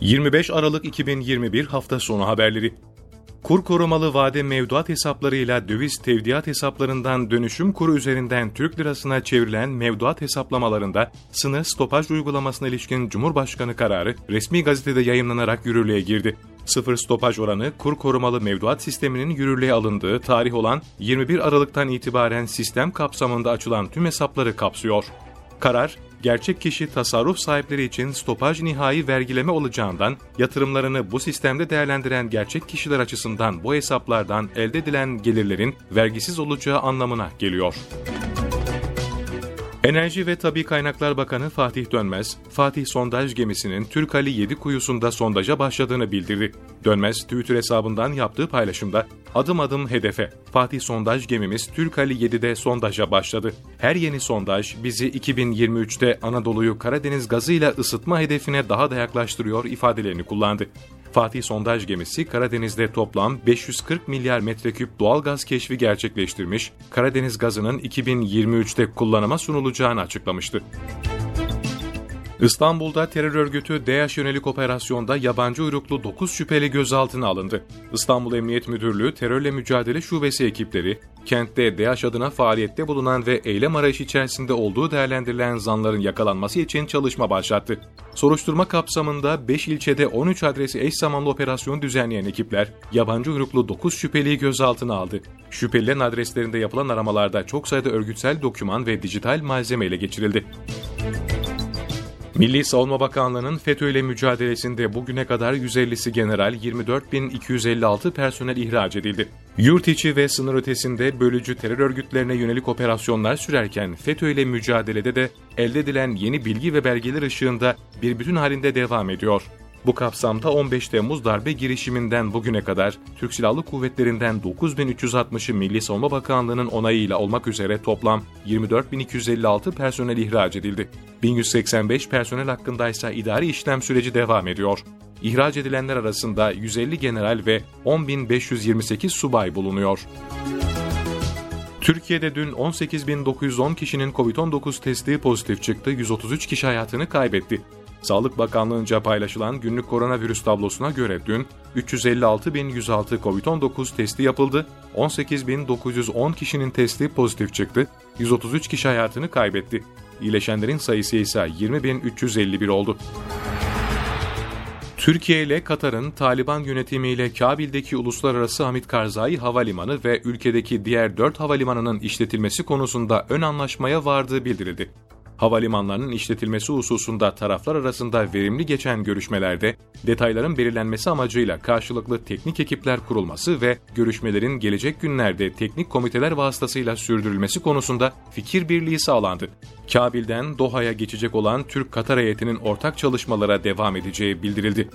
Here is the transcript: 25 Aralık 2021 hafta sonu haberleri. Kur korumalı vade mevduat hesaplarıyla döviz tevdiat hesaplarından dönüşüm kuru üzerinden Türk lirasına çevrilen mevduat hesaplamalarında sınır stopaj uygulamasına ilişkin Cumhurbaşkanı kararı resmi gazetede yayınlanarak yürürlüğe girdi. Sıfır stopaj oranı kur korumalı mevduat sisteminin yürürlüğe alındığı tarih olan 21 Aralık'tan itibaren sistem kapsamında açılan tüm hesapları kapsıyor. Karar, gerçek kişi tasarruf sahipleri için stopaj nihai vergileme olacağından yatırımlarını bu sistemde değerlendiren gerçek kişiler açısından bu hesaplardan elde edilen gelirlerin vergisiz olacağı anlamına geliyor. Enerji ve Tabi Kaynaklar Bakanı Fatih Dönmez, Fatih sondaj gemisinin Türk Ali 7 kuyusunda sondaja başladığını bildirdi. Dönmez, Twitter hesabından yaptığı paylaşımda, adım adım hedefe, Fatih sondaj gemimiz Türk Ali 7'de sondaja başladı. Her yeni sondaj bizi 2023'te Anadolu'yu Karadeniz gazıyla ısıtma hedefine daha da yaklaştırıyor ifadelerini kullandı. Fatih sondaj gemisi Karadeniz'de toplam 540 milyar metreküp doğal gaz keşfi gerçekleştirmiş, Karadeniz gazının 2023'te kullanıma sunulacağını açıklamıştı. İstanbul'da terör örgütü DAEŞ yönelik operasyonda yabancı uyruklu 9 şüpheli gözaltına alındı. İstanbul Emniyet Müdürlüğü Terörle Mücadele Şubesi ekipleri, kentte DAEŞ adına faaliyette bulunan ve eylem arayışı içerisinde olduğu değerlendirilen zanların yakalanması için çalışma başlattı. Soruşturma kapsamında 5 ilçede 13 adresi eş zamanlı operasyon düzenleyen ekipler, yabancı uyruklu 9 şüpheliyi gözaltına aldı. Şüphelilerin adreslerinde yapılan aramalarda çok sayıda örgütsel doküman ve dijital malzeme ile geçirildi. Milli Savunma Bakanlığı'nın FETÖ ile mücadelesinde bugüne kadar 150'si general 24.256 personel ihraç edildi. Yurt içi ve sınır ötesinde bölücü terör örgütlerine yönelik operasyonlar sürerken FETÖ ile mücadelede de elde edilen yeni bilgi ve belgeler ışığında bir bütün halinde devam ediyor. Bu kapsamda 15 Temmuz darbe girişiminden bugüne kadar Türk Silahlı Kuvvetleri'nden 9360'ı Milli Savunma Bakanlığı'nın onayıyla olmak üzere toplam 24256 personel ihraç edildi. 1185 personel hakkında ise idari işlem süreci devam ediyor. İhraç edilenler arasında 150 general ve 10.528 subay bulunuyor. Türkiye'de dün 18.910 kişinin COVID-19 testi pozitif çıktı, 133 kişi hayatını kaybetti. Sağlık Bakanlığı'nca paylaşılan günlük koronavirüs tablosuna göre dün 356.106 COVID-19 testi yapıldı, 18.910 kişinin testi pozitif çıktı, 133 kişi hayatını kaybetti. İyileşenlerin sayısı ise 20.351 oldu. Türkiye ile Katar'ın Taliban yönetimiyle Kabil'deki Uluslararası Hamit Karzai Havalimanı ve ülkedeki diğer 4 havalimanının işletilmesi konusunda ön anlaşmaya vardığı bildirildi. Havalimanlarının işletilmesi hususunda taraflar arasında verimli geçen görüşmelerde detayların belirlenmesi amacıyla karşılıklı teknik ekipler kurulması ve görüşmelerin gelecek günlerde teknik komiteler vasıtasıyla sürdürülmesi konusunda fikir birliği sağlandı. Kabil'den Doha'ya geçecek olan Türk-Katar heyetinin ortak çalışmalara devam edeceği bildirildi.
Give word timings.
25 0.00 0.50
Aralık 0.50 0.84
2021 0.84 1.66
hafta 1.66 2.00
sonu 2.00 2.28
haberleri. 2.28 2.74
Kur 3.42 3.64
korumalı 3.64 4.14
vade 4.14 4.42
mevduat 4.42 4.88
hesaplarıyla 4.88 5.68
döviz 5.68 5.98
tevdiat 6.02 6.46
hesaplarından 6.46 7.30
dönüşüm 7.30 7.72
kuru 7.72 7.96
üzerinden 7.96 8.54
Türk 8.54 8.78
lirasına 8.78 9.24
çevrilen 9.24 9.68
mevduat 9.68 10.20
hesaplamalarında 10.20 11.12
sınır 11.32 11.64
stopaj 11.64 12.10
uygulamasına 12.10 12.68
ilişkin 12.68 13.08
Cumhurbaşkanı 13.08 13.76
kararı 13.76 14.14
resmi 14.30 14.64
gazetede 14.64 15.00
yayınlanarak 15.00 15.66
yürürlüğe 15.66 16.00
girdi. 16.00 16.36
Sıfır 16.64 16.96
stopaj 16.96 17.38
oranı 17.38 17.72
kur 17.78 17.94
korumalı 17.94 18.40
mevduat 18.40 18.82
sisteminin 18.82 19.30
yürürlüğe 19.30 19.72
alındığı 19.72 20.20
tarih 20.20 20.54
olan 20.54 20.82
21 20.98 21.48
Aralık'tan 21.48 21.88
itibaren 21.88 22.46
sistem 22.46 22.90
kapsamında 22.90 23.50
açılan 23.50 23.88
tüm 23.88 24.04
hesapları 24.04 24.56
kapsıyor. 24.56 25.04
Karar, 25.60 25.96
gerçek 26.22 26.60
kişi 26.60 26.86
tasarruf 26.86 27.38
sahipleri 27.38 27.84
için 27.84 28.12
stopaj 28.12 28.62
nihai 28.62 29.08
vergileme 29.08 29.52
olacağından 29.52 30.16
yatırımlarını 30.38 31.10
bu 31.10 31.20
sistemde 31.20 31.70
değerlendiren 31.70 32.30
gerçek 32.30 32.68
kişiler 32.68 33.00
açısından 33.00 33.64
bu 33.64 33.74
hesaplardan 33.74 34.48
elde 34.56 34.78
edilen 34.78 35.22
gelirlerin 35.22 35.74
vergisiz 35.90 36.38
olacağı 36.38 36.80
anlamına 36.80 37.30
geliyor. 37.38 37.74
Enerji 39.84 40.26
ve 40.26 40.36
Tabi 40.36 40.64
Kaynaklar 40.64 41.16
Bakanı 41.16 41.50
Fatih 41.50 41.92
Dönmez, 41.92 42.36
Fatih 42.50 42.86
sondaj 42.86 43.34
gemisinin 43.34 43.84
Türk 43.84 44.14
Ali 44.14 44.30
7 44.30 44.56
kuyusunda 44.56 45.12
sondaja 45.12 45.58
başladığını 45.58 46.12
bildirdi. 46.12 46.52
Dönmez, 46.84 47.18
Twitter 47.22 47.56
hesabından 47.56 48.12
yaptığı 48.12 48.46
paylaşımda, 48.46 49.06
adım 49.34 49.60
adım 49.60 49.90
hedefe, 49.90 50.30
Fatih 50.52 50.80
sondaj 50.80 51.26
gemimiz 51.26 51.66
Türk 51.66 51.98
Ali 51.98 52.14
7'de 52.14 52.54
sondaja 52.54 53.10
başladı. 53.10 53.52
Her 53.78 53.96
yeni 53.96 54.20
sondaj 54.20 54.76
bizi 54.84 55.10
2023'te 55.10 56.18
Anadolu'yu 56.22 56.78
Karadeniz 56.78 57.28
gazıyla 57.28 57.74
ısıtma 57.78 58.20
hedefine 58.20 58.68
daha 58.68 58.90
da 58.90 58.94
yaklaştırıyor 58.94 59.64
ifadelerini 59.64 60.24
kullandı. 60.24 60.66
Fatih 61.12 61.42
sondaj 61.42 61.86
gemisi 61.86 62.24
Karadeniz'de 62.24 62.92
toplam 62.92 63.38
540 63.46 64.08
milyar 64.08 64.40
metreküp 64.40 64.98
doğal 64.98 65.22
gaz 65.22 65.44
keşfi 65.44 65.78
gerçekleştirmiş, 65.78 66.72
Karadeniz 66.90 67.38
gazının 67.38 67.78
2023'te 67.78 68.90
kullanıma 68.90 69.38
sunulacağını 69.38 70.00
açıklamıştı. 70.00 70.62
İstanbul'da 72.42 73.10
terör 73.10 73.34
örgütü 73.34 73.86
DAEŞ 73.86 74.18
yönelik 74.18 74.46
operasyonda 74.46 75.16
yabancı 75.16 75.62
uyruklu 75.62 76.02
9 76.04 76.32
şüpheli 76.32 76.70
gözaltına 76.70 77.26
alındı. 77.26 77.64
İstanbul 77.92 78.34
Emniyet 78.34 78.68
Müdürlüğü 78.68 79.14
Terörle 79.14 79.50
Mücadele 79.50 80.00
Şubesi 80.00 80.44
ekipleri, 80.44 81.00
kentte 81.26 81.78
DAEŞ 81.78 82.04
adına 82.04 82.30
faaliyette 82.30 82.88
bulunan 82.88 83.26
ve 83.26 83.40
eylem 83.44 83.76
arayışı 83.76 84.02
içerisinde 84.02 84.52
olduğu 84.52 84.90
değerlendirilen 84.90 85.56
zanların 85.56 86.00
yakalanması 86.00 86.60
için 86.60 86.86
çalışma 86.86 87.30
başlattı. 87.30 87.80
Soruşturma 88.14 88.64
kapsamında 88.64 89.48
5 89.48 89.68
ilçede 89.68 90.06
13 90.06 90.42
adresi 90.42 90.80
eş 90.80 90.94
zamanlı 90.94 91.28
operasyon 91.28 91.82
düzenleyen 91.82 92.24
ekipler, 92.24 92.72
yabancı 92.92 93.32
uyruklu 93.32 93.68
9 93.68 93.94
şüpheliyi 93.94 94.38
gözaltına 94.38 94.94
aldı. 94.94 95.20
Şüphelilerin 95.50 96.00
adreslerinde 96.00 96.58
yapılan 96.58 96.88
aramalarda 96.88 97.46
çok 97.46 97.68
sayıda 97.68 97.90
örgütsel 97.90 98.42
doküman 98.42 98.86
ve 98.86 99.02
dijital 99.02 99.42
malzeme 99.42 99.86
ile 99.86 99.96
geçirildi. 99.96 100.44
Milli 102.34 102.64
Savunma 102.64 103.00
Bakanlığı'nın 103.00 103.58
FETÖ 103.58 103.90
ile 103.90 104.02
mücadelesinde 104.02 104.94
bugüne 104.94 105.24
kadar 105.24 105.54
150'si 105.54 106.10
general 106.10 106.54
24.256 106.54 108.10
personel 108.10 108.56
ihraç 108.56 108.96
edildi. 108.96 109.28
Yurt 109.58 109.88
içi 109.88 110.16
ve 110.16 110.28
sınır 110.28 110.54
ötesinde 110.54 111.20
bölücü 111.20 111.54
terör 111.54 111.78
örgütlerine 111.78 112.34
yönelik 112.34 112.68
operasyonlar 112.68 113.36
sürerken 113.36 113.94
FETÖ 113.94 114.30
ile 114.30 114.44
mücadelede 114.44 115.14
de 115.14 115.30
elde 115.58 115.80
edilen 115.80 116.10
yeni 116.10 116.44
bilgi 116.44 116.74
ve 116.74 116.84
belgeler 116.84 117.22
ışığında 117.22 117.76
bir 118.02 118.18
bütün 118.18 118.36
halinde 118.36 118.74
devam 118.74 119.10
ediyor. 119.10 119.42
Bu 119.86 119.94
kapsamda 119.94 120.52
15 120.52 120.88
Temmuz 120.88 121.24
darbe 121.24 121.52
girişiminden 121.52 122.32
bugüne 122.32 122.64
kadar 122.64 122.98
Türk 123.18 123.34
Silahlı 123.34 123.62
Kuvvetleri'nden 123.62 124.40
9360'ı 124.40 125.54
Milli 125.54 125.82
Savunma 125.82 126.10
Bakanlığı'nın 126.10 126.66
onayıyla 126.66 127.18
olmak 127.18 127.46
üzere 127.46 127.82
toplam 127.82 128.22
24256 128.46 129.72
personel 129.72 130.16
ihraç 130.16 130.56
edildi. 130.56 130.88
1185 131.22 132.08
personel 132.08 132.46
hakkında 132.46 132.88
ise 132.88 133.14
idari 133.14 133.46
işlem 133.46 133.82
süreci 133.82 134.14
devam 134.14 134.48
ediyor. 134.48 134.84
İhraç 135.22 135.56
edilenler 135.56 135.96
arasında 135.96 136.50
150 136.50 136.98
general 136.98 137.42
ve 137.46 137.62
10.528 137.84 139.08
subay 139.08 139.54
bulunuyor. 139.54 140.00
Türkiye'de 141.80 142.34
dün 142.34 142.52
18.910 142.52 143.74
kişinin 143.74 144.12
COVID-19 144.12 144.82
testi 144.82 145.18
pozitif 145.18 145.62
çıktı, 145.62 145.90
133 145.90 146.46
kişi 146.46 146.66
hayatını 146.66 147.08
kaybetti. 147.08 147.62
Sağlık 148.02 148.38
Bakanlığı'nca 148.38 149.00
paylaşılan 149.00 149.60
günlük 149.60 149.88
koronavirüs 149.88 150.42
tablosuna 150.42 150.90
göre 150.90 151.20
dün 151.26 151.46
356.106 151.76 153.18
COVID-19 153.18 153.96
testi 153.96 154.22
yapıldı, 154.22 154.66
18.910 154.96 156.34
kişinin 156.34 156.70
testi 156.70 157.08
pozitif 157.08 157.54
çıktı, 157.54 157.86
133 158.18 158.68
kişi 158.68 158.88
hayatını 158.88 159.30
kaybetti. 159.30 159.84
İyileşenlerin 160.20 160.78
sayısı 160.78 161.16
ise 161.16 161.38
20.351 161.38 162.68
oldu. 162.70 162.96
Türkiye 164.96 165.42
ile 165.42 165.64
Katar'ın 165.64 166.10
Taliban 166.10 166.60
yönetimiyle 166.60 167.32
Kabil'deki 167.32 167.96
Uluslararası 167.96 168.64
Hamit 168.64 168.86
Karzai 168.86 169.36
Havalimanı 169.36 170.04
ve 170.04 170.20
ülkedeki 170.24 170.84
diğer 170.84 171.16
4 171.16 171.40
havalimanının 171.40 171.98
işletilmesi 172.00 172.62
konusunda 172.62 173.26
ön 173.28 173.42
anlaşmaya 173.42 174.04
vardığı 174.04 174.44
bildirildi. 174.44 174.90
Havalimanlarının 175.40 176.12
işletilmesi 176.12 176.72
hususunda 176.72 177.34
taraflar 177.34 177.76
arasında 177.76 178.26
verimli 178.34 178.66
geçen 178.66 179.04
görüşmelerde 179.04 179.76
detayların 180.06 180.56
belirlenmesi 180.56 181.10
amacıyla 181.10 181.58
karşılıklı 181.58 182.24
teknik 182.24 182.60
ekipler 182.60 183.00
kurulması 183.00 183.60
ve 183.60 183.78
görüşmelerin 183.94 184.60
gelecek 184.60 185.00
günlerde 185.00 185.52
teknik 185.52 185.90
komiteler 185.90 186.32
vasıtasıyla 186.32 186.96
sürdürülmesi 186.96 187.60
konusunda 187.60 188.12
fikir 188.30 188.68
birliği 188.68 189.00
sağlandı. 189.00 189.48
Kabil'den 189.92 190.58
Doha'ya 190.58 190.92
geçecek 190.92 191.34
olan 191.34 191.62
Türk-Katar 191.62 192.18
heyetinin 192.18 192.56
ortak 192.56 192.98
çalışmalara 192.98 193.64
devam 193.64 193.96
edeceği 193.96 194.42
bildirildi. 194.42 194.88